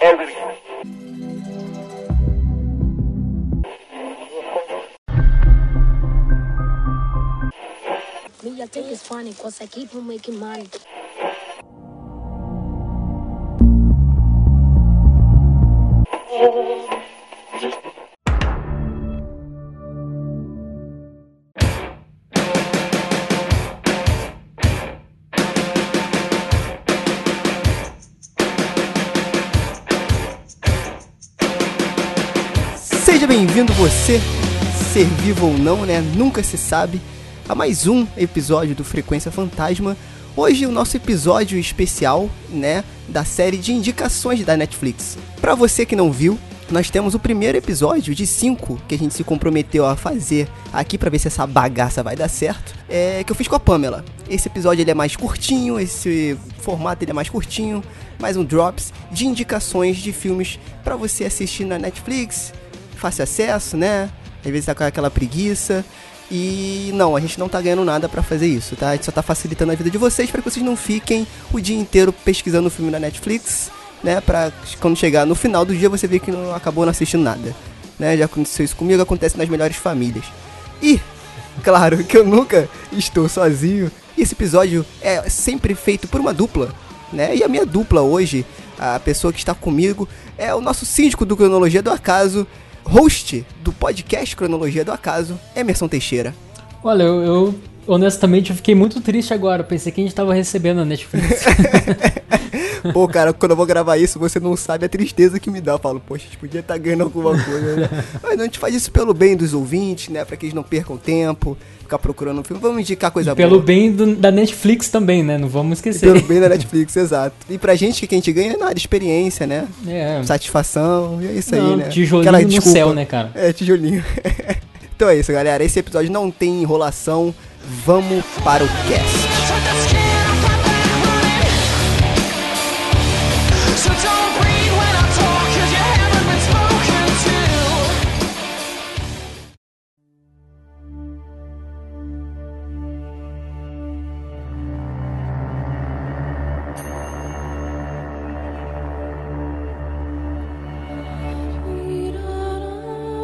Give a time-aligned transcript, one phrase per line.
[0.00, 0.06] Me,
[8.62, 10.68] I think it's funny, cause I keep on making money.
[16.28, 16.97] Seja
[33.28, 34.22] bem-vindo você,
[34.90, 36.00] ser vivo ou não, né?
[36.00, 36.98] Nunca se sabe.
[37.46, 39.94] A mais um episódio do Frequência Fantasma.
[40.34, 45.18] Hoje o nosso episódio especial, né, da série de indicações da Netflix.
[45.42, 46.38] Pra você que não viu,
[46.70, 50.96] nós temos o primeiro episódio de cinco que a gente se comprometeu a fazer aqui
[50.96, 52.74] pra ver se essa bagaça vai dar certo.
[52.88, 54.06] É que eu fiz com a Pamela.
[54.26, 57.84] Esse episódio ele é mais curtinho, esse formato ele é mais curtinho,
[58.18, 62.54] mais um drops de indicações de filmes pra você assistir na Netflix,
[62.98, 64.10] fácil acesso, né?
[64.44, 65.84] Às vezes tá com aquela preguiça.
[66.30, 68.90] E não, a gente não tá ganhando nada pra fazer isso, tá?
[68.90, 71.58] A gente só tá facilitando a vida de vocês para que vocês não fiquem o
[71.58, 73.70] dia inteiro pesquisando o filme na Netflix,
[74.02, 74.20] né?
[74.20, 77.54] Pra quando chegar no final do dia você ver que não acabou não assistindo nada.
[77.98, 78.16] Né?
[78.16, 80.24] Já aconteceu isso comigo, acontece nas melhores famílias.
[80.82, 81.00] E,
[81.64, 83.90] claro que eu nunca estou sozinho.
[84.16, 86.74] E esse episódio é sempre feito por uma dupla,
[87.12, 87.34] né?
[87.36, 88.44] E a minha dupla hoje,
[88.78, 92.46] a pessoa que está comigo, é o nosso síndico do Cronologia do Acaso,
[92.88, 96.34] host do podcast Cronologia do Acaso, Emerson Teixeira.
[96.82, 97.54] Olha, eu, eu,
[97.86, 99.62] honestamente eu fiquei muito triste agora.
[99.62, 101.44] Pensei que a gente tava recebendo a Netflix.
[102.92, 105.72] Pô, cara, quando eu vou gravar isso, você não sabe a tristeza que me dá.
[105.72, 107.88] Eu falo, poxa, a gente podia estar ganhando alguma coisa, né?
[108.22, 110.24] Mas não, a gente faz isso pelo bem dos ouvintes, né?
[110.24, 112.60] Pra que eles não percam tempo, ficar procurando um filme.
[112.62, 113.62] Vamos indicar coisa Pelo boa.
[113.62, 115.38] bem do- da Netflix também, né?
[115.38, 116.12] Não vamos E esquecer.
[116.12, 117.34] Pelo bem da Netflix, exato.
[117.48, 119.66] E pra gente, o que a gente ganha é nada, experiência, né?
[119.86, 120.22] É.
[120.24, 121.88] Satisfação, e é isso Não, aí, né?
[121.88, 122.72] tijolinho Aquela no desculpa.
[122.78, 123.30] céu, né, cara?
[123.34, 124.04] É, tijolinho.
[124.96, 125.62] então é isso, galera.
[125.62, 127.34] Esse episódio não tem enrolação.
[127.84, 129.37] Vamos para o cast.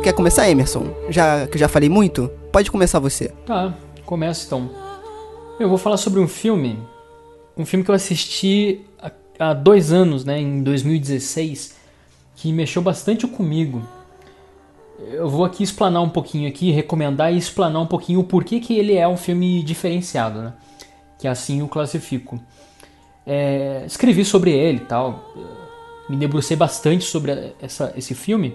[0.04, 0.94] Quer começar, Emerson?
[1.08, 3.28] Já que já falei muito, pode começar você.
[3.46, 3.72] Tá,
[4.04, 4.68] começa então.
[5.58, 6.78] Eu vou falar sobre um filme.
[7.56, 10.38] Um filme que eu assisti há, há dois anos, né?
[10.38, 11.76] Em 2016.
[12.36, 13.82] Que mexeu bastante comigo.
[15.10, 18.78] Eu vou aqui explanar um pouquinho aqui, recomendar e explanar um pouquinho o porquê que
[18.78, 20.52] ele é um filme diferenciado, né?
[21.18, 22.38] Que assim eu classifico.
[23.26, 25.32] É, escrevi sobre ele e tal.
[26.10, 28.54] Me debrucei bastante sobre essa, esse filme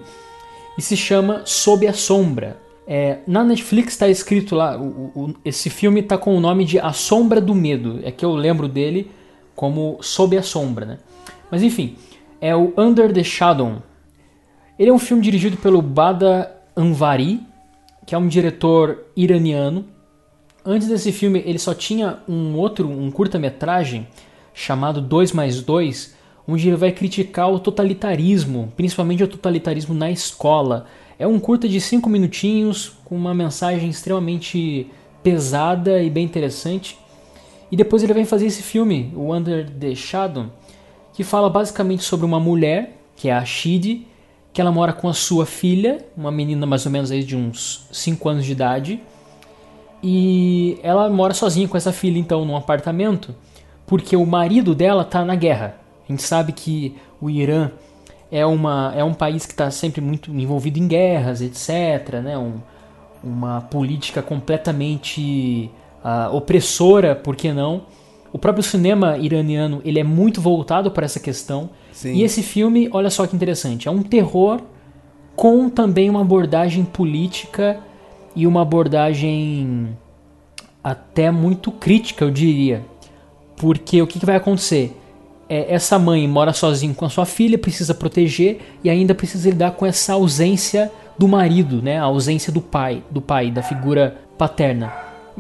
[0.79, 2.57] e se chama Sob a Sombra.
[2.87, 6.79] É, na Netflix está escrito lá, o- o- esse filme está com o nome de
[6.79, 7.99] A Sombra do Medo.
[8.01, 9.11] É que eu lembro dele
[9.55, 10.97] como Sob a Sombra, né?
[11.51, 11.97] Mas enfim,
[12.39, 13.83] é o Under the Shadow.
[14.79, 17.41] Ele é um filme dirigido pelo Bada Anvari,
[18.07, 19.85] que é um diretor iraniano.
[20.65, 24.07] Antes desse filme, ele só tinha um outro, um curta-metragem
[24.53, 26.15] chamado 2 mais 2,
[26.49, 30.87] onde ele vai criticar o totalitarismo, principalmente o totalitarismo na escola.
[31.17, 34.87] É um curta de 5 minutinhos, com uma mensagem extremamente
[35.21, 36.97] pesada e bem interessante.
[37.71, 40.47] E depois ele vem fazer esse filme, o Under the Shadow,
[41.13, 44.07] que fala basicamente sobre uma mulher, que é a Shid,
[44.51, 47.87] que ela mora com a sua filha, uma menina mais ou menos aí de uns
[47.91, 48.99] 5 anos de idade,
[50.01, 53.35] e ela mora sozinha com essa filha então num apartamento,
[53.85, 55.75] porque o marido dela tá na guerra.
[56.09, 57.69] A gente sabe que o Irã
[58.31, 62.15] é, uma, é um país que está sempre muito envolvido em guerras, etc.
[62.23, 62.35] Né?
[62.35, 62.55] Um,
[63.23, 65.69] uma política completamente
[66.03, 67.83] ah, opressora, por que não?
[68.33, 71.69] O próprio cinema iraniano ele é muito voltado para essa questão.
[71.91, 72.13] Sim.
[72.13, 74.61] E esse filme, olha só que interessante, é um terror
[75.35, 77.79] com também uma abordagem política
[78.35, 79.95] e uma abordagem
[80.83, 82.83] até muito crítica, eu diria.
[83.55, 84.98] Porque o que, que vai acontecer?
[85.49, 89.71] É, essa mãe mora sozinha com a sua filha, precisa proteger e ainda precisa lidar
[89.71, 91.99] com essa ausência do marido, né?
[91.99, 94.93] A ausência do pai, do pai, da figura paterna.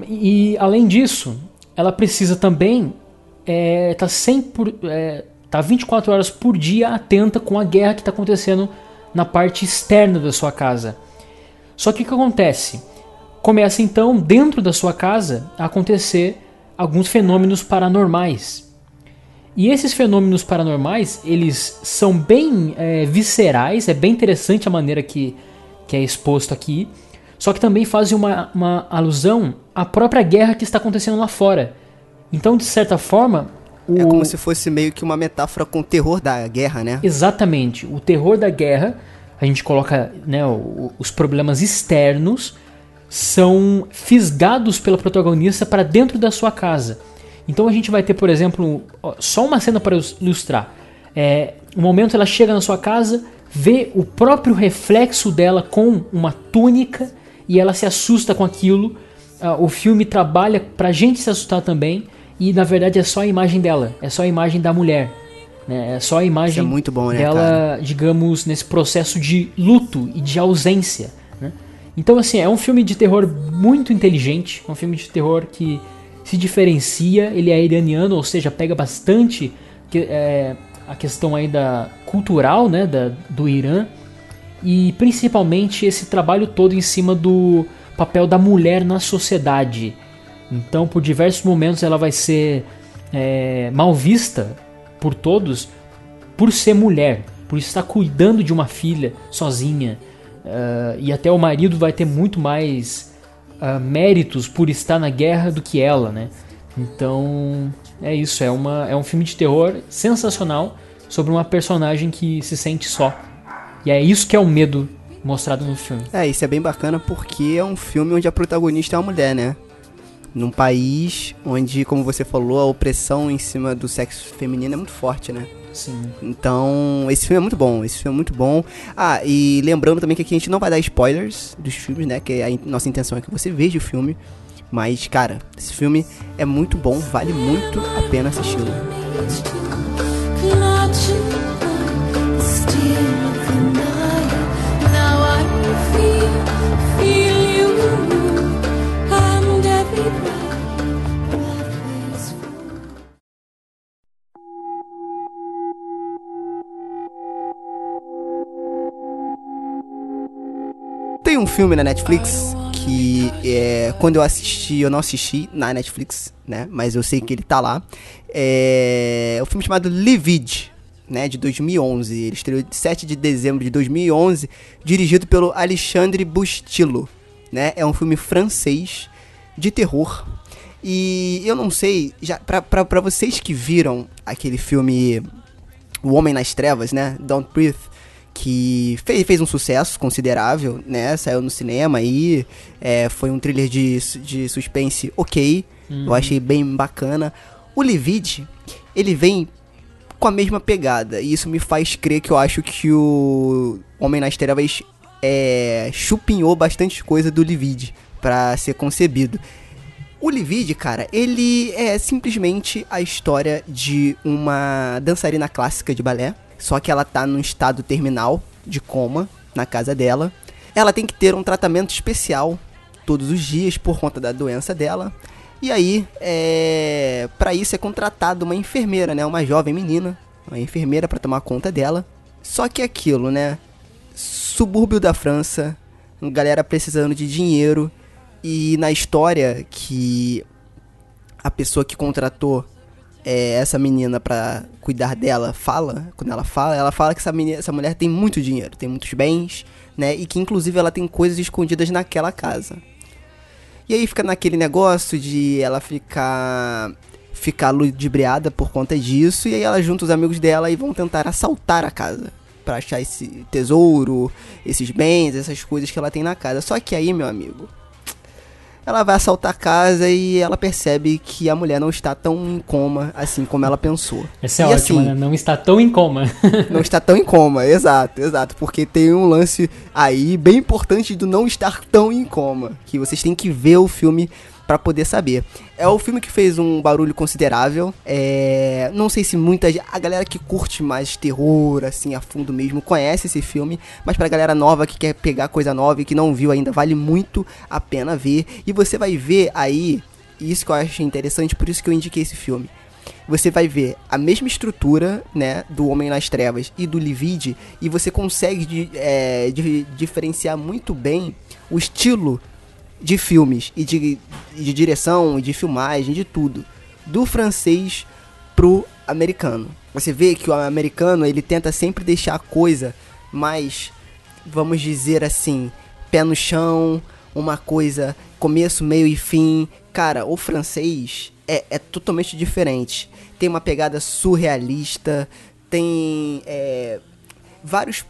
[0.07, 1.39] E além disso,
[1.75, 2.93] ela precisa também
[3.45, 8.01] é, tá 100 por, é, tá 24 horas por dia atenta com a guerra que
[8.01, 8.69] está acontecendo
[9.13, 10.97] na parte externa da sua casa.
[11.75, 12.83] Só que o que acontece?
[13.41, 16.37] Começa então dentro da sua casa a acontecer
[16.77, 18.68] alguns fenômenos paranormais.
[19.55, 25.35] E esses fenômenos paranormais, eles são bem é, viscerais, é bem interessante a maneira que,
[25.87, 26.87] que é exposto aqui,
[27.37, 31.73] só que também fazem uma, uma alusão à própria guerra que está acontecendo lá fora.
[32.31, 33.47] Então, de certa forma.
[33.95, 36.99] É como se fosse meio que uma metáfora com o terror da guerra, né?
[37.01, 37.87] Exatamente.
[37.87, 38.99] O terror da guerra,
[39.41, 40.41] a gente coloca né,
[40.99, 42.55] os problemas externos,
[43.09, 46.99] são fisgados pela protagonista para dentro da sua casa.
[47.49, 48.83] Então a gente vai ter, por exemplo,
[49.19, 50.71] só uma cena para ilus- ilustrar.
[51.15, 56.31] É, um momento ela chega na sua casa, vê o próprio reflexo dela com uma
[56.31, 57.09] túnica
[57.47, 58.95] e ela se assusta com aquilo.
[59.41, 62.03] Ah, o filme trabalha pra gente se assustar também
[62.39, 65.09] e na verdade é só a imagem dela, é só a imagem da mulher.
[65.67, 65.95] né?
[65.95, 70.21] É só a imagem é muito bom, né, dela, digamos, nesse processo de luto e
[70.21, 71.09] de ausência.
[71.41, 71.51] né?
[71.97, 75.79] Então, assim, é um filme de terror muito inteligente, um filme de terror que
[76.29, 79.51] se diferencia, ele é iraniano, ou seja, pega bastante
[79.95, 80.55] é,
[80.87, 83.87] a questão aí da cultural, né, da, do Irã,
[84.61, 87.65] e principalmente esse trabalho todo em cima do
[87.97, 89.95] papel da mulher na sociedade.
[90.51, 92.63] Então, por diversos momentos, ela vai ser
[93.11, 94.55] é, mal vista
[94.99, 95.67] por todos
[96.37, 99.97] por ser mulher, por estar cuidando de uma filha sozinha.
[100.45, 103.08] Ah, e até o marido vai ter muito mais
[103.59, 106.29] ah, méritos por estar na guerra do que ela, né?
[106.77, 108.43] Então, é isso.
[108.43, 110.77] É, uma, é um filme de terror sensacional
[111.07, 113.13] sobre uma personagem que se sente só.
[113.85, 114.87] E é isso que é o medo
[115.23, 116.03] mostrado no filme.
[116.13, 119.35] É, isso é bem bacana porque é um filme onde a protagonista é uma mulher,
[119.35, 119.55] né?
[120.33, 124.91] Num país onde, como você falou, a opressão em cima do sexo feminino é muito
[124.91, 125.47] forte, né?
[125.73, 126.01] Sim.
[126.21, 128.63] Então, esse filme é muito bom, esse filme é muito bom.
[128.97, 132.19] Ah, e lembrando também que aqui a gente não vai dar spoilers dos filmes, né?
[132.19, 134.17] Que a in- nossa intenção é que você veja o filme.
[134.71, 136.05] Mas, cara, esse filme
[136.37, 138.67] é muito bom, vale muito a pena assisti-lo.
[161.29, 166.33] Tem um filme na Netflix que é, quando eu assisti, eu não assisti na Netflix,
[166.47, 166.67] né?
[166.71, 167.83] Mas eu sei que ele tá lá.
[168.33, 170.71] É um filme chamado Livid,
[171.07, 171.27] né?
[171.27, 172.19] De 2011.
[172.19, 174.49] Ele estreou de 7 de dezembro de 2011,
[174.83, 177.07] dirigido pelo Alexandre Bustillo,
[177.51, 177.73] né?
[177.75, 179.07] É um filme francês
[179.55, 180.25] de terror.
[180.83, 185.21] E eu não sei, já pra, pra, pra vocês que viram aquele filme
[186.01, 187.17] O Homem nas Trevas, né?
[187.19, 187.77] Don't Breathe,
[188.33, 191.15] que fez, fez um sucesso considerável, né?
[191.17, 192.45] Saiu no cinema aí,
[192.79, 197.33] é, foi um thriller de, de suspense ok, eu achei bem bacana.
[197.75, 198.47] O Livid,
[198.95, 199.47] ele vem
[200.19, 204.19] com a mesma pegada, e isso me faz crer que eu acho que o Homem
[204.19, 204.83] nas Trevas
[205.21, 209.39] é, chupinhou bastante coisa do Livid pra ser concebido.
[210.21, 216.79] O Livid, cara, ele é simplesmente a história de uma dançarina clássica de balé, só
[216.79, 220.31] que ela tá num estado terminal de coma na casa dela.
[220.75, 222.59] Ela tem que ter um tratamento especial
[223.05, 225.11] todos os dias por conta da doença dela.
[225.61, 230.17] E aí, é, para isso é contratada uma enfermeira, né, uma jovem menina,
[230.47, 232.05] uma enfermeira para tomar conta dela.
[232.43, 233.57] Só que aquilo, né,
[234.13, 235.75] subúrbio da França,
[236.21, 237.91] galera precisando de dinheiro
[238.43, 240.45] e na história que
[241.43, 242.65] a pessoa que contratou
[243.25, 247.59] é, essa menina pra cuidar dela fala, quando ela fala, ela fala que essa, menina,
[247.59, 249.65] essa mulher tem muito dinheiro, tem muitos bens,
[249.97, 250.15] né?
[250.15, 252.77] E que inclusive ela tem coisas escondidas naquela casa.
[253.87, 256.91] E aí fica naquele negócio de ela ficar
[257.33, 261.25] ficar ludibriada por conta disso e aí ela junta os amigos dela e vão tentar
[261.25, 262.33] assaltar a casa
[262.65, 264.29] Pra achar esse tesouro,
[264.65, 266.61] esses bens, essas coisas que ela tem na casa.
[266.61, 267.67] Só que aí, meu amigo,
[268.85, 272.59] ela vai assaltar a casa e ela percebe que a mulher não está tão em
[272.59, 274.25] coma assim como ela pensou.
[274.41, 275.15] Essa é e ótima, assim, né?
[275.15, 276.29] Não está tão em coma.
[276.69, 278.55] não está tão em coma, exato, exato.
[278.55, 282.71] Porque tem um lance aí bem importante do não estar tão em coma.
[282.85, 284.29] Que vocês têm que ver o filme
[284.69, 285.43] pra poder saber.
[285.75, 287.91] É o filme que fez um barulho considerável.
[288.05, 292.79] É, não sei se muita a galera que curte mais terror assim a fundo mesmo
[292.79, 296.35] conhece esse filme, mas pra galera nova que quer pegar coisa nova e que não
[296.35, 298.45] viu ainda, vale muito a pena ver.
[298.67, 300.03] E você vai ver aí,
[300.39, 302.69] isso que eu achei interessante, por isso que eu indiquei esse filme
[303.27, 307.87] você vai ver a mesma estrutura, né, do Homem nas Trevas e do Livide, e
[307.87, 311.35] você consegue é, di- diferenciar muito bem
[311.69, 312.41] o estilo
[313.01, 314.17] de filmes e de,
[314.55, 316.65] de direção, e de filmagem, de tudo,
[317.05, 318.05] do francês
[318.55, 319.69] pro americano.
[319.93, 322.93] Você vê que o americano, ele tenta sempre deixar a coisa
[323.31, 323.91] mais,
[324.45, 325.71] vamos dizer assim,
[326.11, 327.01] pé no chão,
[327.33, 329.67] uma coisa começo, meio e fim.
[329.91, 333.09] Cara, o francês é, é totalmente diferente.
[333.37, 335.27] Tem uma pegada surrealista,
[335.69, 336.99] tem é,
[337.63, 338.05] vários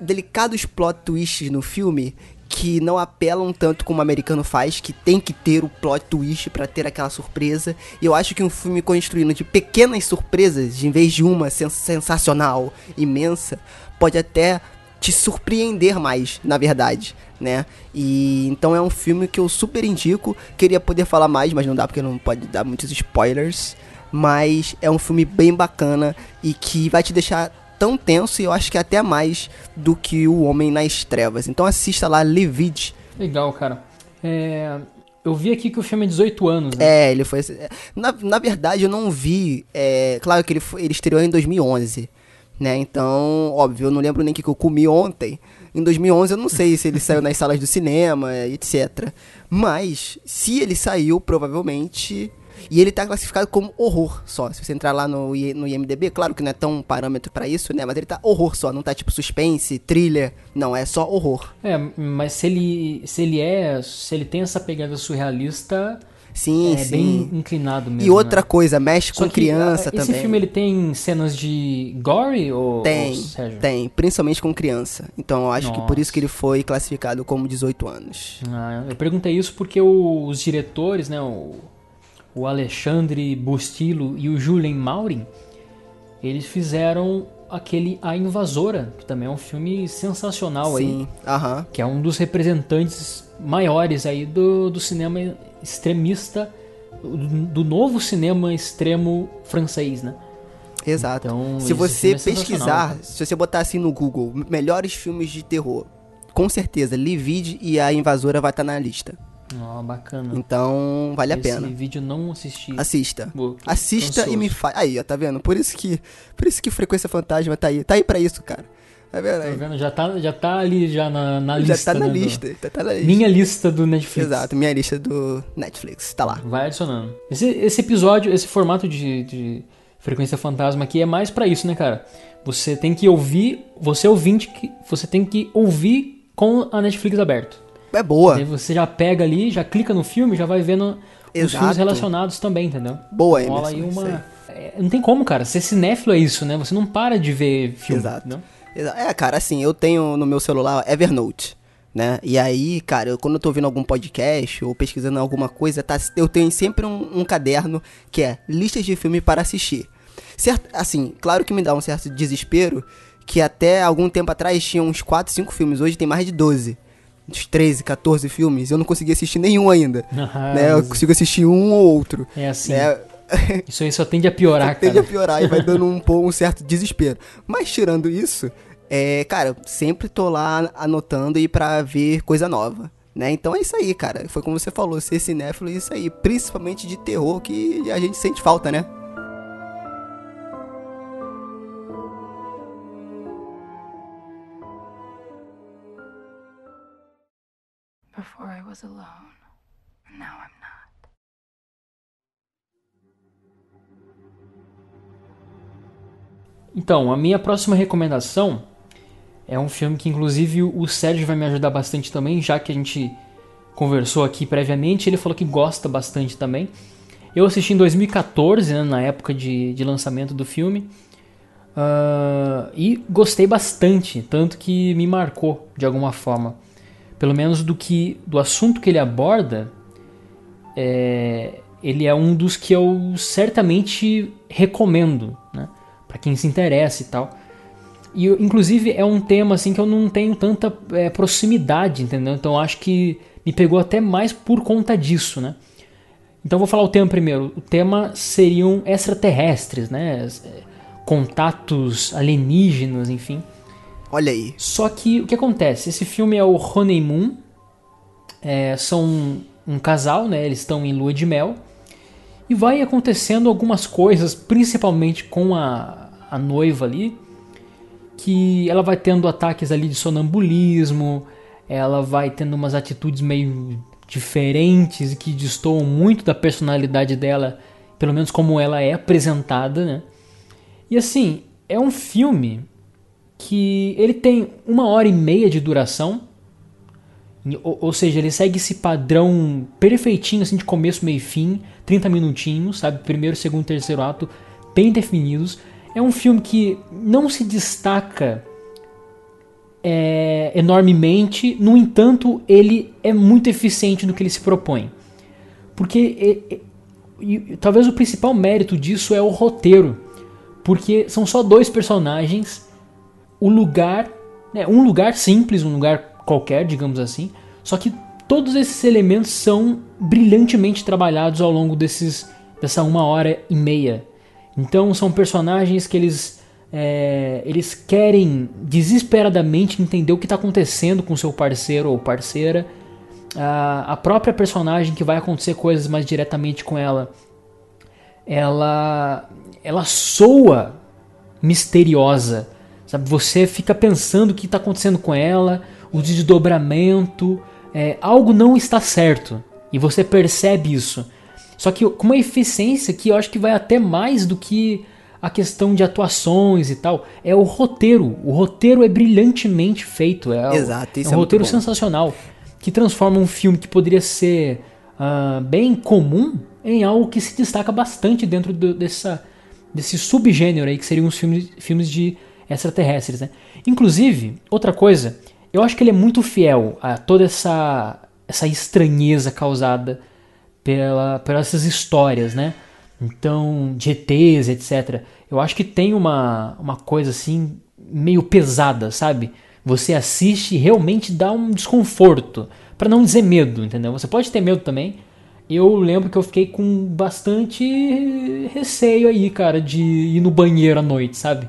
[0.00, 2.14] delicados plot twists no filme
[2.54, 6.48] que não apelam tanto como o americano faz, que tem que ter o plot twist
[6.50, 7.74] pra ter aquela surpresa.
[8.00, 11.72] E eu acho que um filme construído de pequenas surpresas, em vez de uma sens-
[11.72, 13.58] sensacional, imensa,
[13.98, 14.60] pode até
[15.00, 17.66] te surpreender mais, na verdade, né?
[17.92, 20.36] E então é um filme que eu super indico.
[20.56, 23.76] Queria poder falar mais, mas não dá porque não pode dar muitos spoilers.
[24.12, 28.52] Mas é um filme bem bacana e que vai te deixar tão tenso e eu
[28.52, 31.48] acho que até mais do que o Homem nas Trevas.
[31.48, 32.94] Então assista lá Livid.
[33.18, 33.82] Legal, cara.
[34.22, 34.78] É,
[35.24, 36.84] eu vi aqui que o filme é 18 anos, né?
[36.84, 37.40] É, ele foi.
[37.94, 39.64] Na, na verdade, eu não vi.
[39.74, 42.08] é, claro que ele, foi- ele estreou em 2011.
[42.58, 42.76] Né?
[42.76, 45.40] Então, óbvio, eu não lembro nem o que, que eu comi ontem.
[45.74, 49.12] Em 2011, eu não sei se ele saiu nas salas do cinema, etc.
[49.50, 52.30] Mas, se ele saiu, provavelmente.
[52.70, 54.50] E ele tá classificado como horror só.
[54.52, 57.46] Se você entrar lá no, I- no IMDB, claro que não é tão parâmetro pra
[57.48, 57.84] isso, né?
[57.84, 60.32] Mas ele tá horror só, não tá tipo suspense, thriller.
[60.54, 61.52] Não, é só horror.
[61.62, 65.98] É, mas se ele, se ele é, se ele tem essa pegada surrealista,
[66.32, 66.90] Sim, é sim.
[66.90, 68.08] bem inclinado mesmo.
[68.08, 68.46] e outra né?
[68.48, 70.20] coisa, mexe Só com que, criança ah, esse também.
[70.20, 73.60] filme ele tem cenas de gore ou Tem, ou, Sérgio?
[73.60, 75.08] tem, principalmente com criança.
[75.16, 76.00] Então eu acho que por Nossa.
[76.00, 78.40] isso que ele foi classificado como 18 anos.
[78.50, 81.54] Ah, eu perguntei isso porque os diretores, né, o,
[82.34, 85.26] o Alexandre Bustillo e o Julien Maurin,
[86.22, 91.66] eles fizeram aquele A Invasora, que também é um filme sensacional aí, Sim, aham.
[91.72, 96.52] que é um dos representantes maiores aí do, do cinema extremista,
[97.02, 100.14] do, do novo cinema extremo francês, né?
[100.86, 101.28] Exato.
[101.28, 105.86] Então, se você é pesquisar, se você botar assim no Google, melhores filmes de terror,
[106.32, 109.16] com certeza, Livid e A Invasora vai estar na lista.
[109.62, 110.32] Ó, bacana.
[110.34, 111.66] Então, vale a Esse pena.
[111.68, 112.74] vídeo eu não assisti.
[112.76, 113.32] Assista.
[113.66, 114.32] Assista ansioso.
[114.32, 114.76] e me faz.
[114.76, 115.40] Aí, ó, tá vendo?
[115.40, 116.00] Por isso que,
[116.36, 117.84] por isso que Frequência Fantasma tá aí.
[117.84, 118.64] Tá aí pra isso, cara.
[119.12, 119.54] Tá vendo Tá aí?
[119.56, 119.78] vendo?
[119.78, 121.92] Já tá, já tá ali já na, na Já lista.
[121.92, 122.48] tá na né, do- lista.
[122.62, 123.06] Já tá na lista.
[123.06, 124.26] Minha lista do Netflix.
[124.26, 126.12] Exato, minha lista do Netflix.
[126.14, 126.40] Tá lá.
[126.44, 127.14] Vai adicionando.
[127.30, 129.64] Esse, esse episódio, esse formato de, de
[130.00, 132.04] frequência fantasma aqui é mais pra isso, né, cara?
[132.44, 137.62] Você tem que ouvir, você ouvinte, que você tem que ouvir com a Netflix aberto.
[137.94, 138.36] É boa.
[138.36, 140.98] Aí você já pega ali, já clica no filme, já vai vendo
[141.34, 141.58] os Exato.
[141.58, 142.98] filmes relacionados também, entendeu?
[143.12, 144.24] Boa, Rola Emerson, aí isso uma.
[144.48, 145.44] É, não tem como, cara.
[145.44, 146.56] Ser cinéfilo é isso, né?
[146.56, 148.00] Você não para de ver filme.
[148.00, 148.40] Exato.
[148.76, 151.56] Exa- É, cara, assim, eu tenho no meu celular Evernote,
[151.94, 152.18] né?
[152.22, 155.96] E aí, cara, eu, quando eu tô ouvindo algum podcast ou pesquisando alguma coisa, tá,
[156.16, 159.88] eu tenho sempre um, um caderno que é listas de filme para assistir.
[160.36, 162.84] Certo, assim, claro que me dá um certo desespero,
[163.26, 166.76] que até algum tempo atrás tinha uns 4, 5 filmes, hoje tem mais de 12.
[167.28, 170.04] Uns 13, 14 filmes, eu não consegui assistir nenhum ainda.
[170.34, 170.72] Ah, né?
[170.72, 172.26] Eu consigo assistir um ou outro.
[172.36, 172.72] É assim.
[172.72, 172.98] Né?
[173.66, 175.06] Isso aí só tende a piorar, tende a cara.
[175.06, 177.18] piorar e vai dando um, um certo desespero.
[177.46, 178.50] Mas tirando isso,
[178.88, 182.90] é, cara, eu sempre tô lá anotando e pra ver coisa nova.
[183.14, 183.30] Né?
[183.30, 184.28] Então é isso aí, cara.
[184.28, 186.10] Foi como você falou, ser cinéfilo é isso aí.
[186.10, 188.84] Principalmente de terror que a gente sente falta, né?
[198.74, 199.30] Was alone.
[200.18, 201.10] Now I'm not.
[206.74, 208.64] Então, a minha próxima recomendação
[209.46, 212.74] é um filme que, inclusive, o Sérgio vai me ajudar bastante também, já que a
[212.74, 213.12] gente
[213.76, 215.08] conversou aqui previamente.
[215.08, 216.68] Ele falou que gosta bastante também.
[217.36, 220.90] Eu assisti em 2014, né, na época de, de lançamento do filme.
[221.76, 226.63] Ah, e gostei bastante, tanto que me marcou de alguma forma.
[227.24, 229.72] Pelo menos do que do assunto que ele aborda,
[230.76, 235.66] é, ele é um dos que eu certamente recomendo, né?
[236.06, 237.30] Para quem se interessa e tal.
[238.14, 242.34] E inclusive é um tema assim que eu não tenho tanta é, proximidade, entendeu?
[242.34, 245.54] Então acho que me pegou até mais por conta disso, né?
[246.44, 247.54] Então vou falar o tema primeiro.
[247.56, 250.28] O tema seriam extraterrestres, né?
[250.44, 250.74] É,
[251.06, 253.42] Contatos alienígenas, enfim.
[254.14, 254.54] Olha aí.
[254.56, 255.88] Só que o que acontece?
[255.88, 257.32] Esse filme é o Honeymoon.
[258.40, 260.46] É, são um casal, né?
[260.46, 261.56] Eles estão em lua de mel.
[262.48, 267.18] E vai acontecendo algumas coisas, principalmente com a, a noiva ali,
[268.16, 271.26] que ela vai tendo ataques ali de sonambulismo,
[271.68, 277.58] ela vai tendo umas atitudes meio diferentes e que destoam muito da personalidade dela
[277.98, 280.02] pelo menos como ela é apresentada, né?
[280.88, 282.62] E assim, é um filme
[283.48, 286.22] que ele tem uma hora e meia de duração,
[287.62, 292.08] ou, ou seja, ele segue esse padrão perfeitinho, assim, de começo, meio e fim, 30
[292.08, 293.04] minutinhos, sabe?
[293.04, 294.28] Primeiro, segundo, terceiro ato,
[294.74, 295.58] bem definidos.
[295.94, 298.42] É um filme que não se destaca
[299.82, 304.90] é, enormemente, no entanto, ele é muito eficiente no que ele se propõe.
[305.76, 306.60] Porque e- e-
[307.52, 310.00] e talvez o principal mérito disso é o roteiro.
[310.64, 312.66] Porque são só dois personagens,
[313.44, 314.10] o lugar,
[314.54, 317.30] né, um lugar simples, um lugar qualquer, digamos assim,
[317.62, 317.92] só que
[318.26, 322.26] todos esses elementos são brilhantemente trabalhados ao longo desses,
[322.58, 324.02] dessa uma hora e meia.
[324.56, 326.40] Então são personagens que eles,
[326.72, 332.66] é, eles querem desesperadamente entender o que está acontecendo com seu parceiro ou parceira.
[333.36, 337.12] A, a própria personagem que vai acontecer coisas mais diretamente com ela,
[338.26, 339.28] ela,
[339.62, 340.76] ela soa
[341.42, 342.54] misteriosa.
[342.94, 343.08] Sabe?
[343.10, 347.40] Você fica pensando o que está acontecendo com ela, o desdobramento,
[347.74, 349.42] é, algo não está certo.
[349.72, 351.04] E você percebe isso.
[351.58, 354.84] Só que com uma eficiência que eu acho que vai até mais do que
[355.20, 357.06] a questão de atuações e tal.
[357.24, 358.16] É o roteiro.
[358.22, 360.32] O roteiro é brilhantemente feito.
[360.32, 362.14] É, Exato, isso é é um muito roteiro sensacional.
[362.60, 364.60] Que transforma um filme que poderia ser
[364.98, 366.34] ah, bem comum
[366.64, 369.24] em algo que se destaca bastante dentro do- dessa,
[369.72, 372.16] desse subgênero aí, que seriam os filmes, filmes de
[372.48, 373.20] extraterrestres.
[373.20, 373.30] Né?
[373.66, 375.18] Inclusive, outra coisa,
[375.52, 380.00] eu acho que ele é muito fiel a toda essa, essa estranheza causada
[380.62, 382.54] pela, pelas essas histórias, né?
[383.00, 385.02] Então, de ETs, etc.
[385.30, 389.30] Eu acho que tem uma, uma coisa assim, meio pesada, sabe?
[389.64, 392.48] Você assiste e realmente dá um desconforto.
[392.76, 393.92] Pra não dizer medo, entendeu?
[393.92, 394.96] Você pode ter medo também.
[395.48, 400.82] Eu lembro que eu fiquei com bastante receio aí, cara, de ir no banheiro à
[400.82, 401.48] noite, sabe?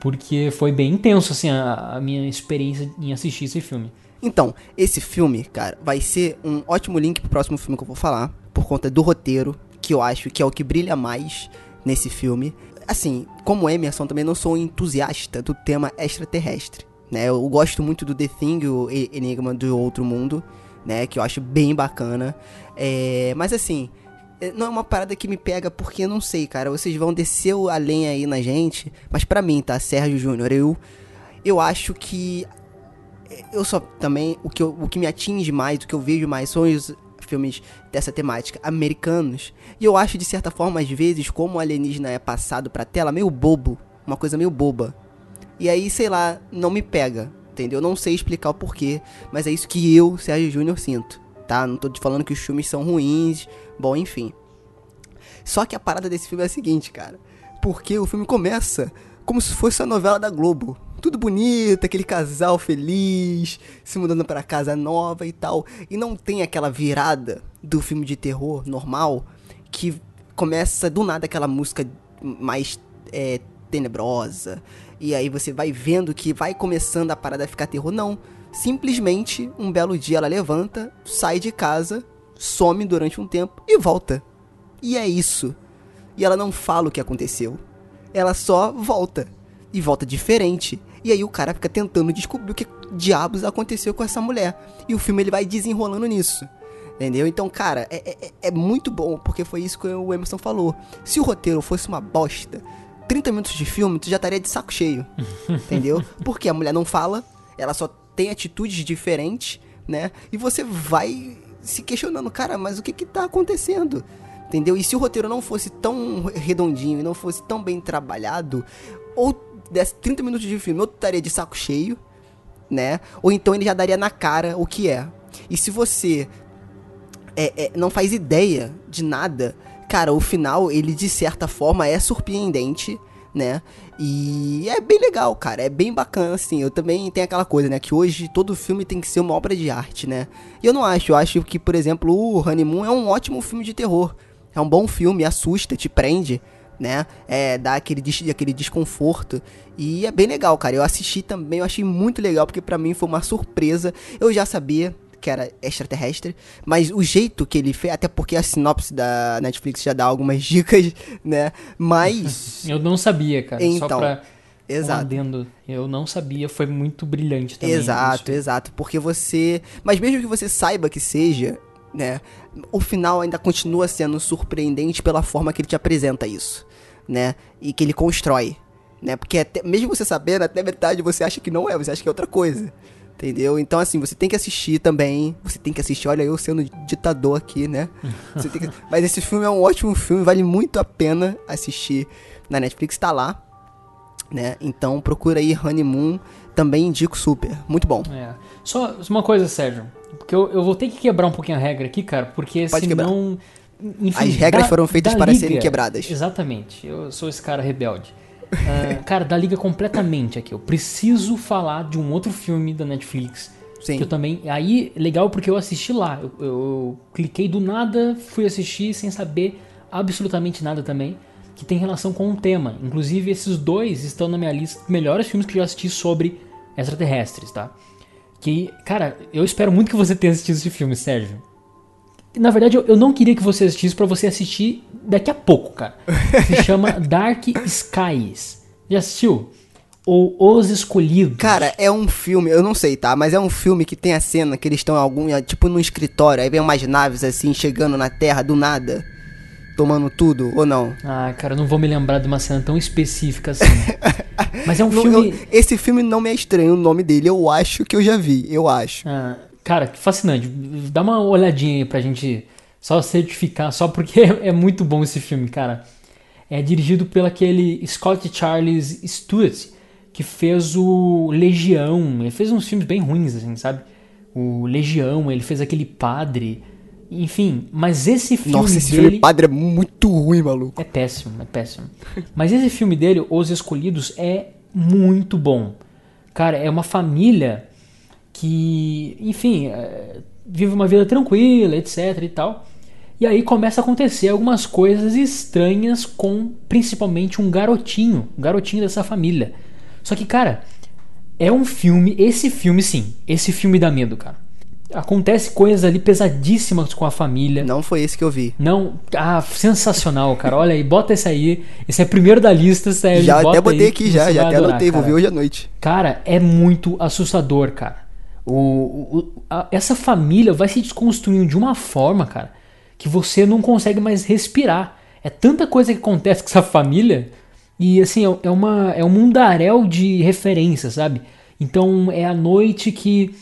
[0.00, 3.90] Porque foi bem intenso, assim, a, a minha experiência em assistir esse filme.
[4.22, 7.96] Então, esse filme, cara, vai ser um ótimo link pro próximo filme que eu vou
[7.96, 11.50] falar, por conta do roteiro, que eu acho que é o que brilha mais
[11.84, 12.54] nesse filme.
[12.88, 17.28] Assim, como Emerson, também não sou um entusiasta do tema extraterrestre, né?
[17.28, 20.42] Eu gosto muito do The Thing, o Enigma do Outro Mundo,
[20.84, 21.06] né?
[21.06, 22.34] Que eu acho bem bacana.
[22.76, 23.90] É, mas assim,
[24.54, 26.70] não é uma parada que me pega porque eu não sei, cara.
[26.70, 29.78] Vocês vão descer a lenha aí na gente, mas pra mim, tá?
[29.80, 30.76] Sérgio Júnior, eu,
[31.44, 32.46] eu acho que
[33.52, 36.28] eu só também o que, eu- o que me atinge mais, o que eu vejo
[36.28, 36.94] mais são os
[37.26, 39.52] filmes dessa temática americanos.
[39.80, 43.10] E eu acho de certa forma às vezes como o alienígena é passado pra tela
[43.10, 44.94] meio bobo, uma coisa meio boba.
[45.58, 47.78] E aí, sei lá, não me pega, entendeu?
[47.78, 49.00] Eu não sei explicar o porquê,
[49.32, 51.66] mas é isso que eu, Sérgio Júnior, sinto, tá?
[51.66, 54.32] Não tô te falando que os filmes são ruins, bom, enfim.
[55.44, 57.18] Só que a parada desse filme é a seguinte, cara.
[57.62, 58.92] Porque o filme começa
[59.24, 60.76] como se fosse a novela da Globo.
[61.00, 65.66] Tudo bonito, aquele casal feliz, se mudando pra casa nova e tal.
[65.90, 69.24] E não tem aquela virada do filme de terror normal
[69.70, 70.00] que
[70.34, 71.86] começa do nada aquela música
[72.22, 72.80] mais
[73.12, 74.62] é, tenebrosa.
[74.98, 77.92] E aí você vai vendo que vai começando a parada a ficar terror.
[77.92, 78.18] Não.
[78.56, 82.02] Simplesmente, um belo dia ela levanta, sai de casa,
[82.34, 84.22] some durante um tempo e volta.
[84.80, 85.54] E é isso.
[86.16, 87.58] E ela não fala o que aconteceu.
[88.14, 89.28] Ela só volta.
[89.74, 90.80] E volta diferente.
[91.04, 94.58] E aí o cara fica tentando descobrir o que diabos aconteceu com essa mulher.
[94.88, 96.48] E o filme ele vai desenrolando nisso.
[96.94, 97.26] Entendeu?
[97.26, 100.74] Então, cara, é, é, é muito bom, porque foi isso que o Emerson falou.
[101.04, 102.62] Se o roteiro fosse uma bosta,
[103.06, 105.06] 30 minutos de filme, tu já estaria de saco cheio.
[105.46, 106.02] entendeu?
[106.24, 107.22] Porque a mulher não fala,
[107.58, 110.10] ela só tem atitudes diferentes, né?
[110.32, 114.02] E você vai se questionando, cara, mas o que que tá acontecendo?
[114.48, 114.76] Entendeu?
[114.76, 118.64] E se o roteiro não fosse tão redondinho e não fosse tão bem trabalhado,
[119.14, 119.34] ou
[119.70, 121.98] desse 30 minutos de filme, eu estaria de saco cheio,
[122.70, 123.00] né?
[123.22, 125.06] Ou então ele já daria na cara o que é.
[125.50, 126.28] E se você
[127.36, 129.56] é, é, não faz ideia de nada,
[129.88, 132.98] cara, o final, ele de certa forma é surpreendente,
[133.36, 133.60] né?
[133.98, 136.62] E é bem legal, cara, é bem bacana, assim.
[136.62, 137.78] Eu também tenho aquela coisa, né?
[137.78, 140.26] Que hoje todo filme tem que ser uma obra de arte, né?
[140.62, 143.62] E eu não acho, eu acho que, por exemplo, o Honeymoon é um ótimo filme
[143.64, 144.14] de terror.
[144.54, 146.40] É um bom filme, assusta, te prende,
[146.80, 147.06] né?
[147.28, 149.40] É, dá aquele, des- aquele desconforto.
[149.76, 150.74] E é bem legal, cara.
[150.76, 153.92] Eu assisti também, eu achei muito legal, porque pra mim foi uma surpresa.
[154.18, 158.42] Eu já sabia que era extraterrestre, mas o jeito que ele fez, até porque a
[158.42, 160.92] sinopse da Netflix já dá algumas dicas,
[161.24, 161.52] né?
[161.78, 162.64] Mas.
[162.68, 163.60] Eu não sabia, cara.
[163.60, 164.22] Só Então, pra
[164.68, 165.00] um exato.
[165.00, 165.46] adendo.
[165.66, 167.74] Eu não sabia, foi muito brilhante também.
[167.74, 168.72] Exato, exato.
[168.72, 169.62] Porque você.
[169.82, 171.58] Mas mesmo que você saiba que seja,
[171.94, 172.20] né?
[172.72, 176.66] O final ainda continua sendo surpreendente pela forma que ele te apresenta isso,
[177.08, 177.34] né?
[177.60, 178.56] E que ele constrói,
[179.02, 179.16] né?
[179.16, 182.08] Porque até, mesmo você sabendo, até metade você acha que não é, você acha que
[182.08, 182.72] é outra coisa.
[183.16, 183.58] Entendeu?
[183.58, 185.34] Então, assim, você tem que assistir também.
[185.42, 186.06] Você tem que assistir.
[186.06, 187.88] Olha, eu sendo ditador aqui, né?
[188.52, 192.06] Que- Mas esse filme é um ótimo filme, vale muito a pena assistir
[192.50, 193.42] na Netflix, tá lá.
[194.30, 194.56] Né?
[194.60, 196.18] Então procura aí Honeymoon,
[196.54, 197.56] também indico super.
[197.68, 198.02] Muito bom.
[198.12, 198.34] É.
[198.64, 199.86] Só uma coisa, Sérgio.
[200.18, 202.86] Porque eu, eu vou ter que quebrar um pouquinho a regra aqui, cara, porque Pode
[202.86, 203.38] senão.
[204.00, 206.10] Enfim, As regras da- foram feitas para Liga- serem quebradas.
[206.10, 206.86] Exatamente.
[206.86, 208.14] Eu sou esse cara rebelde.
[208.52, 210.52] Ah, cara, da liga completamente aqui.
[210.52, 213.54] Eu preciso falar de um outro filme da Netflix.
[213.80, 213.96] Sim.
[213.96, 214.42] Que eu também.
[214.48, 216.20] Aí, legal porque eu assisti lá.
[216.22, 221.16] Eu, eu cliquei do nada, fui assistir sem saber absolutamente nada também.
[221.54, 222.78] Que tem relação com o tema.
[222.82, 226.40] Inclusive, esses dois estão na minha lista de melhores filmes que eu já assisti sobre
[226.76, 227.72] extraterrestres, tá?
[228.40, 231.42] Que, cara, eu espero muito que você tenha assistido esse filme, Sérgio.
[232.38, 235.72] Na verdade, eu, eu não queria que você assistisse pra você assistir daqui a pouco,
[235.72, 235.94] cara.
[236.46, 238.62] Se chama Dark Skies.
[238.90, 239.50] Já assistiu?
[240.06, 241.36] Ou Os Escolhidos?
[241.36, 243.16] Cara, é um filme, eu não sei, tá?
[243.16, 245.80] Mas é um filme que tem a cena que eles estão em algum, tipo num
[245.80, 249.04] escritório, aí vem umas naves assim chegando na Terra do nada,
[249.76, 250.94] tomando tudo, ou não?
[251.04, 253.64] Ah, cara, eu não vou me lembrar de uma cena tão específica assim.
[254.64, 255.30] Mas é um Não, filme.
[255.30, 258.16] eu- esse filme não me é estranho o nome dele, eu acho que eu já
[258.16, 259.08] vi, eu acho.
[259.08, 260.46] Ah, cara, que fascinante.
[260.46, 262.46] Dá uma olhadinha aí pra gente
[262.86, 265.82] só certificar, só porque é, é muito bom esse filme, cara.
[266.48, 269.70] É dirigido pelo aquele Scott Charles Stewart,
[270.12, 272.20] que fez o Legião.
[272.20, 273.80] Ele fez uns filmes bem ruins, assim, sabe?
[274.32, 276.62] O Legião, ele fez aquele Padre.
[277.10, 279.02] Enfim, mas esse filme Nossa, esse dele...
[279.02, 280.80] filme padre é muito ruim, maluco.
[280.80, 281.88] É péssimo, é péssimo.
[282.36, 285.74] Mas esse filme dele, Os Escolhidos, é muito bom.
[286.32, 287.68] Cara, é uma família
[288.32, 292.64] que, enfim, é, vive uma vida tranquila, etc e tal.
[293.20, 299.02] E aí começa a acontecer algumas coisas estranhas com principalmente um garotinho, um garotinho dessa
[299.02, 299.52] família.
[300.02, 300.62] Só que, cara,
[301.38, 304.36] é um filme, esse filme sim, esse filme dá medo, cara.
[304.94, 307.64] Acontece coisas ali pesadíssimas com a família.
[307.64, 308.54] Não foi esse que eu vi.
[308.58, 310.56] Não, ah, sensacional, cara.
[310.56, 311.64] Olha aí, bota esse aí.
[311.88, 313.24] Esse é primeiro da lista, Sérgio.
[313.24, 315.68] já até botei aí aqui já, já até adorar, anotei, vou ver hoje à noite.
[315.80, 317.96] Cara, é muito assustador, cara.
[318.44, 322.52] O, o- o- a- essa família vai se desconstruindo de uma forma, cara,
[322.98, 324.96] que você não consegue mais respirar.
[325.22, 327.30] É tanta coisa que acontece com essa família
[327.78, 331.20] e assim é, é uma é um mundaréu de referências, sabe?
[331.60, 333.34] Então é a noite que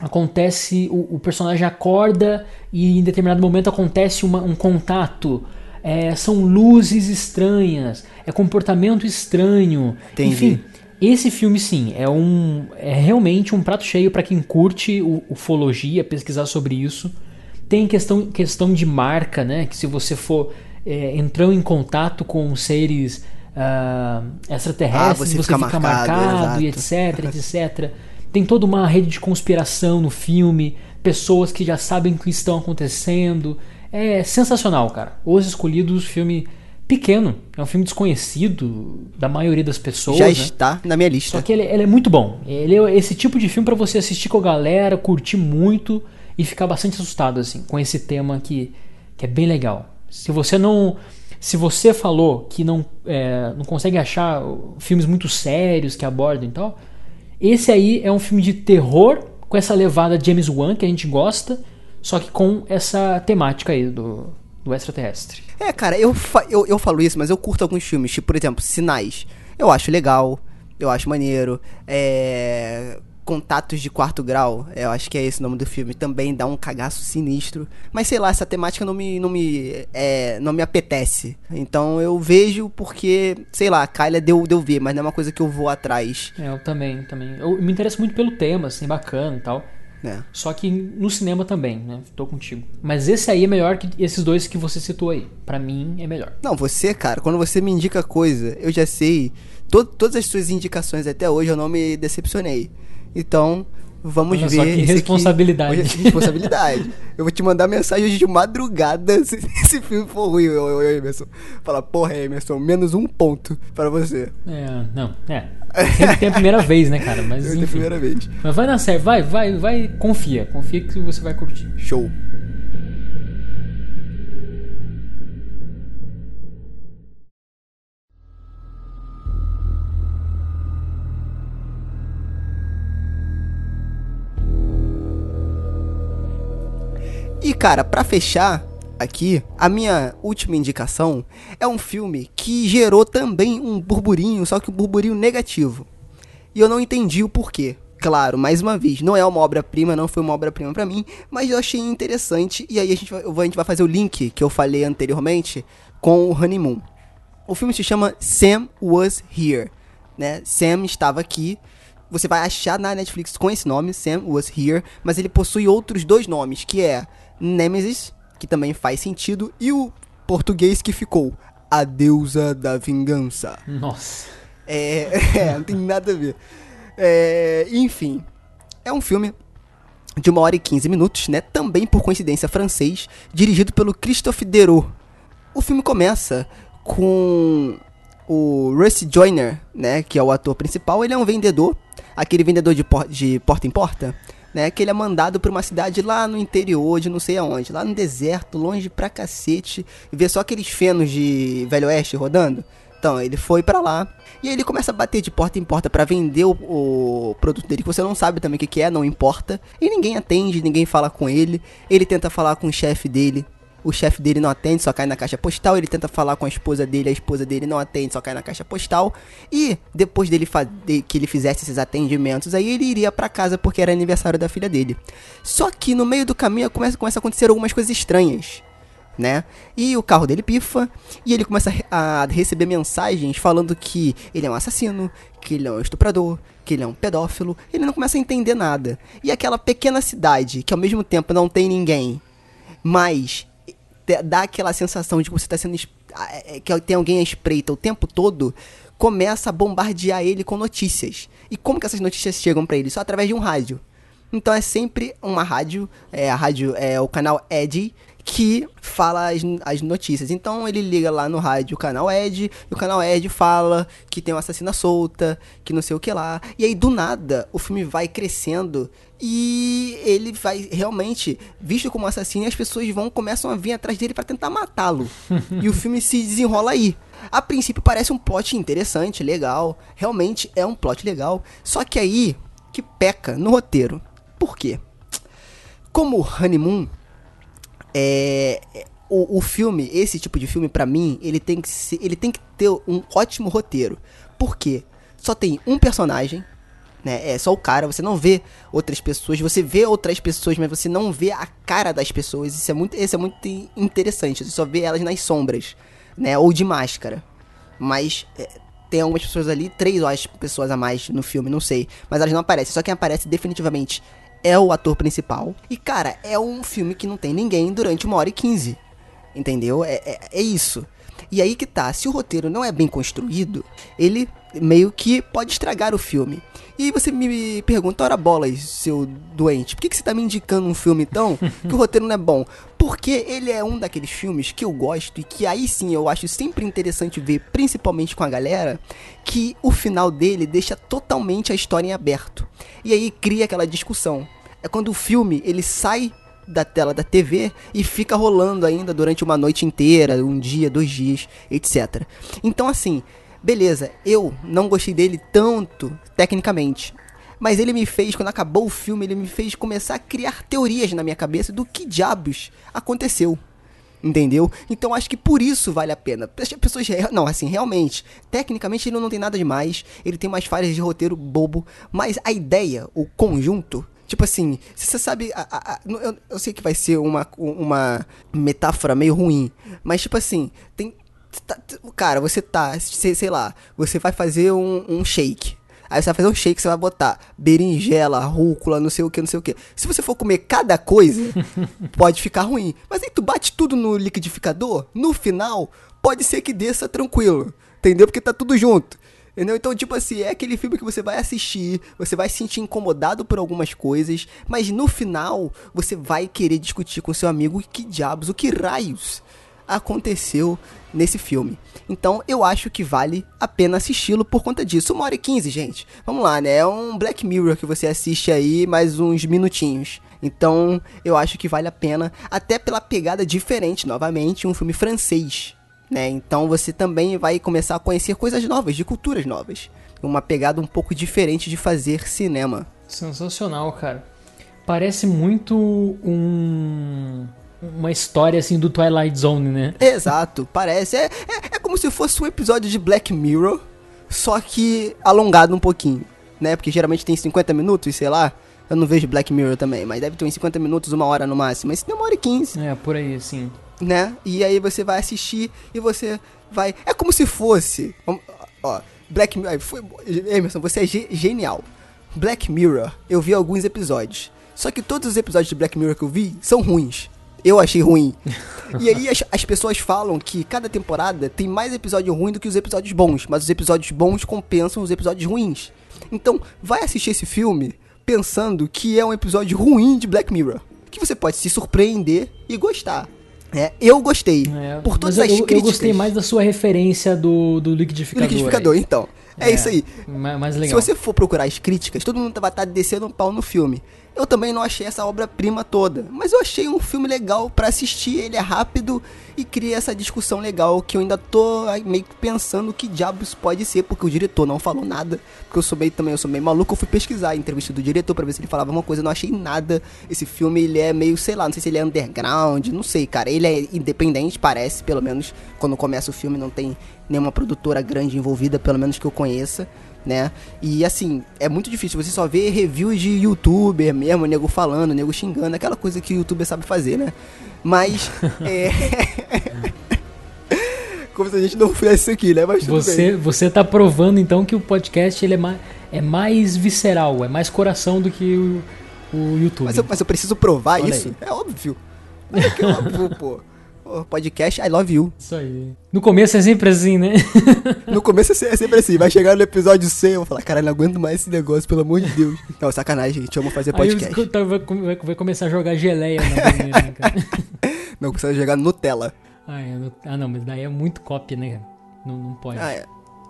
[0.00, 5.44] acontece o, o personagem acorda e em determinado momento acontece uma- um contato.
[5.82, 9.96] É, são luzes estranhas, é comportamento estranho.
[10.12, 10.30] Entendi.
[10.32, 10.60] Enfim,
[11.00, 16.46] esse filme, sim, é um é realmente um prato cheio para quem curte ufologia, pesquisar
[16.46, 17.10] sobre isso.
[17.68, 19.66] Tem questão, questão de marca, né?
[19.66, 20.52] Que se você for
[20.86, 26.62] é, entrando em contato com seres ah, extraterrestres, Ah, você você, fica fica, marcado, marcado,
[26.62, 27.90] e etc, etc.
[28.32, 32.58] Tem toda uma rede de conspiração no filme, pessoas que já sabem o que estão
[32.58, 33.58] acontecendo.
[33.90, 35.18] É sensacional, cara.
[35.24, 36.46] Os Escolhidos, filme
[36.86, 40.18] pequeno, é um filme desconhecido da maioria das pessoas.
[40.18, 40.30] já né?
[40.30, 41.38] está na minha lista.
[41.38, 42.40] Só que ele, ele é muito bom.
[42.46, 46.02] Ele é esse tipo de filme pra você assistir com a galera, curtir muito
[46.38, 48.72] e ficar bastante assustado assim com esse tema que,
[49.16, 49.94] que é bem legal.
[50.08, 50.96] Se você não,
[51.40, 54.40] se você falou que não é, não consegue achar
[54.78, 56.78] filmes muito sérios que abordam e tal,
[57.40, 61.06] esse aí é um filme de terror com essa levada James Wan que a gente
[61.06, 61.60] gosta,
[62.00, 64.32] só que com essa temática aí do,
[64.64, 65.42] do extraterrestre.
[65.58, 66.14] É, cara, eu,
[66.48, 69.26] eu, eu falo isso, mas eu curto alguns filmes, tipo, por exemplo, Sinais.
[69.58, 70.38] Eu acho legal,
[70.78, 71.60] eu acho maneiro.
[71.86, 72.98] É.
[73.28, 76.46] Contatos de quarto grau, eu acho que é esse o nome do filme, também dá
[76.46, 77.68] um cagaço sinistro.
[77.92, 81.36] Mas sei lá, essa temática não me, não me, é, não me apetece.
[81.50, 85.12] Então eu vejo porque, sei lá, a Kyla deu, deu ver, mas não é uma
[85.12, 87.36] coisa que eu vou atrás, É, eu também, também.
[87.38, 89.62] Eu me interesso muito pelo tema, assim, bacana e tal.
[90.02, 90.24] né?
[90.32, 92.00] Só que no cinema também, né?
[92.16, 92.62] Tô contigo.
[92.80, 95.26] Mas esse aí é melhor que esses dois que você citou aí.
[95.44, 96.32] Pra mim é melhor.
[96.42, 99.30] Não, você, cara, quando você me indica coisa, eu já sei.
[99.70, 102.70] to- todas as suas indicações até hoje eu não me decepcionei.
[103.14, 103.66] Então,
[104.02, 104.56] vamos Olha ver.
[104.56, 104.92] só que esse aqui.
[104.92, 105.82] responsabilidade.
[105.82, 106.90] Responsabilidade.
[107.16, 110.82] eu vou te mandar mensagem hoje de madrugada se esse filme for ruim, ô, ô,
[110.82, 111.24] Emerson.
[111.62, 114.30] Fala, porra, Emerson, menos um ponto pra você.
[114.46, 115.44] É, não, é.
[115.96, 117.22] Sempre tem a primeira vez, né, cara?
[117.28, 117.66] Mas Eu da enfim.
[117.72, 118.28] primeira vez.
[118.42, 120.46] Mas vai dar certo, vai, vai, vai, confia.
[120.46, 121.70] Confia que você vai curtir.
[121.76, 122.10] Show.
[137.40, 138.66] E cara, pra fechar
[138.98, 141.24] aqui, a minha última indicação
[141.60, 145.86] é um filme que gerou também um burburinho, só que um burburinho negativo.
[146.52, 147.76] E eu não entendi o porquê.
[148.00, 151.50] Claro, mais uma vez, não é uma obra-prima, não foi uma obra-prima pra mim, mas
[151.50, 154.42] eu achei interessante e aí a gente, vai, a gente vai fazer o link que
[154.42, 155.64] eu falei anteriormente
[156.00, 156.80] com o Honeymoon.
[157.46, 159.70] O filme se chama Sam Was Here,
[160.16, 160.42] né?
[160.44, 161.58] Sam estava aqui.
[162.10, 166.04] Você vai achar na Netflix com esse nome, Sam Was Here, mas ele possui outros
[166.04, 167.06] dois nomes, que é
[167.40, 169.92] Nemesis, que também faz sentido, e o
[170.26, 171.32] português que ficou,
[171.70, 173.58] A Deusa da Vingança.
[173.66, 174.26] Nossa.
[174.66, 176.36] É, é, não tem nada a ver.
[176.96, 178.22] É, enfim,
[178.84, 179.32] é um filme
[180.20, 181.40] de uma hora e 15 minutos, né?
[181.40, 184.90] Também por coincidência francês, dirigido pelo Christophe Dereau.
[185.54, 186.46] O filme começa
[186.84, 187.76] com
[188.28, 190.02] o Rusty Joyner, né?
[190.02, 191.04] Que é o ator principal.
[191.04, 191.76] Ele é um vendedor,
[192.16, 194.14] aquele vendedor de, por- de porta em porta,
[194.58, 194.72] né?
[194.72, 197.84] Que ele é mandado pra uma cidade lá no interior de não sei aonde, lá
[197.84, 202.64] no deserto, longe pra cacete, e vê só aqueles fenos de Velho Oeste rodando.
[202.98, 205.88] Então, ele foi pra lá e aí ele começa a bater de porta em porta
[205.88, 208.90] pra vender o, o produto dele, que você não sabe também o que, que é,
[208.90, 209.60] não importa.
[209.80, 211.62] E ninguém atende, ninguém fala com ele.
[211.88, 213.46] Ele tenta falar com o chefe dele.
[213.84, 215.76] O chefe dele não atende, só cai na caixa postal.
[215.78, 218.42] Ele tenta falar com a esposa dele, a esposa dele não atende, só cai na
[218.42, 219.14] caixa postal.
[219.52, 220.48] E depois dele
[220.84, 224.48] de- que ele fizesse esses atendimentos, aí ele iria pra casa porque era aniversário da
[224.48, 224.96] filha dele.
[225.42, 228.62] Só que no meio do caminho começa, começa a acontecer algumas coisas estranhas
[229.16, 229.42] né?
[229.76, 230.88] E o carro dele pifa
[231.26, 235.10] e ele começa a re- a receber mensagens falando que ele é um assassino,
[235.40, 237.56] que ele é um estuprador, que ele é um pedófilo.
[237.72, 238.96] Ele não começa a entender nada.
[239.20, 242.22] E aquela pequena cidade que ao mesmo tempo não tem ninguém,
[242.80, 243.44] mas
[244.22, 245.76] dá aquela sensação de que você está sendo
[246.14, 248.54] ah, é, que tem alguém à espreita o tempo todo,
[248.96, 251.28] começa a bombardear ele com notícias.
[251.50, 252.90] E como que essas notícias chegam pra ele?
[252.90, 253.80] Só através de um rádio.
[254.32, 257.94] Então é sempre uma rádio, é a rádio é o canal Ed
[258.24, 260.30] que fala as, as notícias.
[260.30, 264.20] Então ele liga lá no rádio o canal Ed, e o canal Ed fala que
[264.20, 266.40] tem uma assassina solta, que não sei o que lá.
[266.58, 272.46] E aí do nada o filme vai crescendo e ele vai realmente visto como assassino
[272.46, 275.08] as pessoas vão começam a vir atrás dele pra tentar matá-lo.
[275.62, 276.96] e o filme se desenrola aí.
[277.30, 282.36] A princípio parece um plot interessante, legal, realmente é um plot legal, só que aí
[282.72, 284.00] que peca no roteiro.
[284.38, 284.78] Por quê?
[285.92, 286.86] Como Honeymoon
[287.92, 291.98] é, é, o, o filme, esse tipo de filme pra mim, ele tem que ser,
[292.00, 293.98] ele tem que ter um ótimo roteiro.
[294.38, 294.84] Por quê?
[295.16, 296.44] Só tem um personagem,
[297.04, 297.30] né?
[297.30, 300.88] É só o cara, você não vê outras pessoas, você vê outras pessoas, mas você
[300.88, 302.54] não vê a cara das pessoas.
[302.54, 304.44] Isso é muito, isso é muito interessante.
[304.44, 305.76] Você só vê elas nas sombras,
[306.16, 306.36] né?
[306.36, 307.22] Ou de máscara.
[307.78, 308.48] Mas é,
[308.90, 311.88] tem algumas pessoas ali, três ou as pessoas a mais no filme, não sei.
[312.10, 312.72] Mas elas não aparecem.
[312.72, 314.02] Só quem aparece definitivamente
[314.42, 315.54] é o ator principal.
[315.68, 318.76] E, cara, é um filme que não tem ninguém durante uma hora e quinze.
[319.34, 319.84] Entendeu?
[319.84, 320.86] É, é, é isso.
[321.30, 323.64] E aí que tá, se o roteiro não é bem construído,
[323.98, 326.42] ele meio que pode estragar o filme.
[326.78, 330.22] E aí você me pergunta, ora bolas, seu doente, por que, que você tá me
[330.22, 331.36] indicando um filme então
[331.68, 332.44] que o roteiro não é bom?
[332.78, 336.28] Porque ele é um daqueles filmes que eu gosto e que aí sim eu acho
[336.28, 338.78] sempre interessante ver, principalmente com a galera,
[339.24, 342.46] que o final dele deixa totalmente a história em aberto.
[342.84, 344.26] E aí cria aquela discussão.
[344.62, 346.12] É quando o filme ele sai
[346.48, 350.90] da tela da TV e fica rolando ainda durante uma noite inteira, um dia, dois
[350.90, 352.02] dias, etc.
[352.42, 353.02] Então assim,
[353.42, 356.94] beleza, eu não gostei dele tanto tecnicamente.
[357.38, 360.92] Mas ele me fez, quando acabou o filme, ele me fez começar a criar teorias
[360.92, 363.38] na minha cabeça do que diabos aconteceu.
[364.02, 364.50] Entendeu?
[364.70, 366.30] Então acho que por isso vale a pena.
[366.40, 366.86] As pessoas.
[367.12, 368.04] Não, assim, realmente.
[368.30, 369.84] Tecnicamente ele não tem nada demais.
[370.04, 371.66] Ele tem umas falhas de roteiro bobo.
[371.90, 373.84] Mas a ideia, o conjunto.
[374.08, 375.30] Tipo assim, se você sabe.
[375.34, 379.52] a- a- a- eu, eu sei que vai ser uma, uma metáfora meio ruim.
[379.84, 380.96] Mas tipo assim, tem.
[381.46, 381.60] tá-
[381.94, 382.76] cara, você tá.
[382.80, 383.54] Sei, sei lá.
[383.76, 385.56] Você vai fazer um, um shake.
[385.90, 389.20] Aí você vai fazer um shake, você vai botar berinjela, rúcula, não sei o que,
[389.20, 389.54] não sei o que.
[389.76, 391.22] Se você for comer cada coisa,
[391.96, 392.74] pode ficar ruim.
[392.90, 395.70] Mas aí tu bate tudo no liquidificador, no final,
[396.02, 397.52] pode ser que desça tranquilo.
[397.78, 398.06] Entendeu?
[398.06, 398.98] Porque tá tudo junto.
[399.38, 399.54] Entendeu?
[399.54, 403.24] Então, tipo assim, é aquele filme que você vai assistir, você vai se sentir incomodado
[403.24, 408.28] por algumas coisas, mas no final você vai querer discutir com seu amigo que diabos,
[408.28, 409.22] o que raios
[409.68, 410.58] aconteceu
[410.92, 411.56] nesse filme.
[411.88, 414.92] Então eu acho que vale a pena assisti-lo por conta disso.
[414.92, 415.86] Uma hora e quinze, gente.
[416.04, 416.56] Vamos lá, né?
[416.56, 420.00] É um Black Mirror que você assiste aí mais uns minutinhos.
[420.20, 425.54] Então eu acho que vale a pena, até pela pegada diferente, novamente, um filme francês.
[425.90, 426.08] Né?
[426.08, 429.70] Então você também vai começar a conhecer coisas novas, de culturas novas.
[430.02, 432.66] Uma pegada um pouco diferente de fazer cinema.
[432.86, 434.04] Sensacional, cara.
[434.66, 435.56] parece muito
[436.04, 437.26] um
[437.60, 439.74] uma história assim do Twilight Zone, né?
[439.80, 440.96] Exato, parece.
[440.96, 443.60] É, é, é como se fosse um episódio de Black Mirror,
[444.08, 446.04] só que alongado um pouquinho,
[446.40, 446.54] né?
[446.54, 448.32] Porque geralmente tem 50 minutos, sei lá.
[448.70, 451.34] Eu não vejo Black Mirror também, mas deve ter uns 50 minutos, uma hora no
[451.34, 451.70] máximo.
[451.70, 453.50] Mas demora 15, É, por aí, assim.
[453.80, 454.16] Né?
[454.24, 456.18] E aí você vai assistir e você
[456.50, 456.74] vai.
[456.86, 457.94] É como se fosse.
[458.62, 459.60] Ó, Black Mirror.
[459.60, 459.82] Foi,
[460.28, 461.62] Emerson, você é ge- genial.
[462.14, 464.32] Black Mirror, eu vi alguns episódios.
[464.54, 467.08] Só que todos os episódios de Black Mirror que eu vi são ruins.
[467.44, 468.12] Eu achei ruim.
[468.80, 472.48] e aí as, as pessoas falam que cada temporada tem mais episódio ruim do que
[472.48, 473.26] os episódios bons.
[473.28, 475.72] Mas os episódios bons compensam os episódios ruins.
[476.10, 480.60] Então, vai assistir esse filme pensando que é um episódio ruim de Black Mirror.
[480.90, 483.06] Que você pode se surpreender e gostar.
[483.54, 484.44] É, eu gostei.
[484.54, 485.72] É, por todas mas as eu, eu críticas.
[485.72, 488.28] gostei mais da sua referência do, do do liquidificador.
[488.28, 488.80] liquidificador, aí.
[488.80, 489.08] então.
[489.40, 489.84] É, isso aí.
[490.06, 490.80] ma- Mais Se legal.
[490.82, 493.80] você for procurar as críticas, todo mundo vai estar descendo um pau no filme.
[494.18, 498.16] Eu também não achei essa obra-prima toda, mas eu achei um filme legal pra assistir,
[498.18, 499.00] ele é rápido
[499.36, 503.64] e cria essa discussão legal que eu ainda tô meio que pensando que diabos pode
[503.64, 506.42] ser, porque o diretor não falou nada, porque eu sou meio também, eu sou meio
[506.42, 509.02] maluco, eu fui pesquisar a entrevista do diretor pra ver se ele falava uma coisa,
[509.02, 509.80] eu não achei nada.
[510.10, 513.06] Esse filme, ele é meio, sei lá, não sei se ele é underground, não sei,
[513.06, 516.76] cara, ele é independente, parece, pelo menos quando começa o filme não tem
[517.08, 519.68] nenhuma produtora grande envolvida, pelo menos que eu conheça
[520.08, 520.32] né?
[520.62, 522.02] E assim, é muito difícil.
[522.02, 526.16] Você só vê reviews de youtuber mesmo, nego falando, nego xingando, aquela coisa que o
[526.16, 527.12] youtuber sabe fazer, né?
[527.62, 528.10] Mas.
[528.40, 528.70] é.
[531.12, 532.46] Como se a gente não fizesse isso aqui, né?
[532.46, 533.16] Mas Você, bem.
[533.16, 535.58] você tá provando então que o podcast ele é, mais,
[535.92, 538.62] é mais visceral, é mais coração do que o,
[539.12, 539.66] o YouTube.
[539.66, 541.08] Mas eu, mas eu preciso provar Olha isso?
[541.08, 541.28] aí.
[541.28, 541.76] É óbvio.
[542.32, 543.40] É que é óbvio, pô.
[544.08, 545.12] Podcast I Love You.
[545.18, 545.72] Isso aí.
[545.92, 547.14] No começo é sempre assim, né?
[547.88, 548.98] No começo é é sempre assim.
[548.98, 551.80] Vai chegar no episódio 100, eu vou falar, caralho, não aguento mais esse negócio, pelo
[551.80, 552.38] amor de Deus.
[552.60, 553.34] Não, sacanagem, gente.
[553.38, 554.26] Vamos fazer Aí podcast.
[554.26, 557.14] tá, vai, vai- vai começar a jogar geleia na banheira, né, cara?
[558.00, 559.12] Não, precisa jogar Nutella.
[559.46, 561.60] Ah, é, no- ah, não, mas daí é muito cópia, né?
[562.04, 562.58] Não, não pode.
[562.58, 562.84] Ah, é.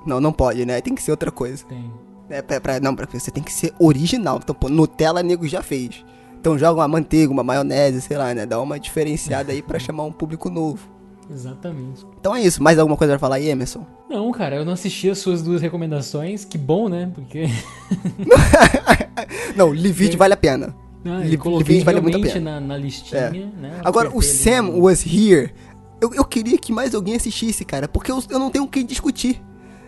[0.04, 0.80] Não, não pode, né?
[0.80, 1.64] Tem que ser outra coisa.
[1.66, 1.90] Tem.
[2.28, 4.40] É, pra, pra- não, pra, você tem que ser original.
[4.42, 6.04] Então, pô, Nutella nego já fez.
[6.48, 8.46] Então joga uma manteiga, uma maionese, sei lá, né?
[8.46, 10.88] Dá uma diferenciada aí pra chamar um público novo.
[11.30, 12.06] Exatamente.
[12.18, 12.62] Então é isso.
[12.62, 13.84] Mais alguma coisa pra falar aí, Emerson?
[14.08, 16.46] Não, cara, eu não assisti as suas duas recomendações.
[16.46, 17.10] Que bom, né?
[17.14, 17.44] Porque
[19.56, 20.74] Não, Livide vale a pena.
[21.04, 22.60] ah, Li- eu coloquei Livide vale muito a pena.
[22.60, 23.30] na, na listinha, É.
[23.30, 23.80] né?
[23.84, 25.52] Agora, o ali Sam no- Was Here.
[26.00, 27.88] Eu, eu queria que mais alguém assistisse, cara.
[27.88, 29.42] Porque eu, eu não tenho quem discutir.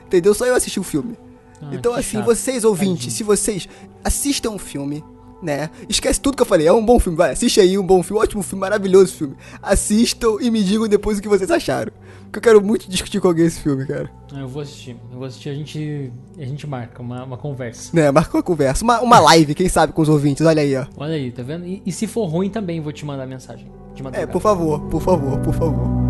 [0.07, 0.35] Entendeu?
[0.35, 1.16] Só eu assisti o filme.
[1.62, 2.25] Ah, então, assim, chato.
[2.27, 3.12] vocês ouvintes, Tadinho.
[3.16, 3.68] se vocês
[4.03, 5.05] assistam o filme,
[5.42, 5.70] né?
[5.88, 8.22] Esquece tudo que eu falei, é um bom filme, vai, assiste aí, um bom filme,
[8.22, 9.37] ótimo filme, maravilhoso filme.
[9.62, 11.92] Assistam e me digam depois o que vocês acharam.
[12.24, 14.09] Porque eu quero muito discutir com alguém esse filme, cara.
[14.33, 14.96] Eu vou assistir.
[15.11, 17.90] Eu vou assistir, a gente, a gente marca uma, uma conversa.
[17.92, 20.87] Né, marca uma conversa, uma, uma live, quem sabe, com os ouvintes, olha aí, ó.
[20.96, 21.66] Olha aí, tá vendo?
[21.66, 23.66] E, e se for ruim também, vou te mandar mensagem.
[23.94, 24.33] Te É, madrugada.
[24.33, 26.10] por favor, por favor, por favor.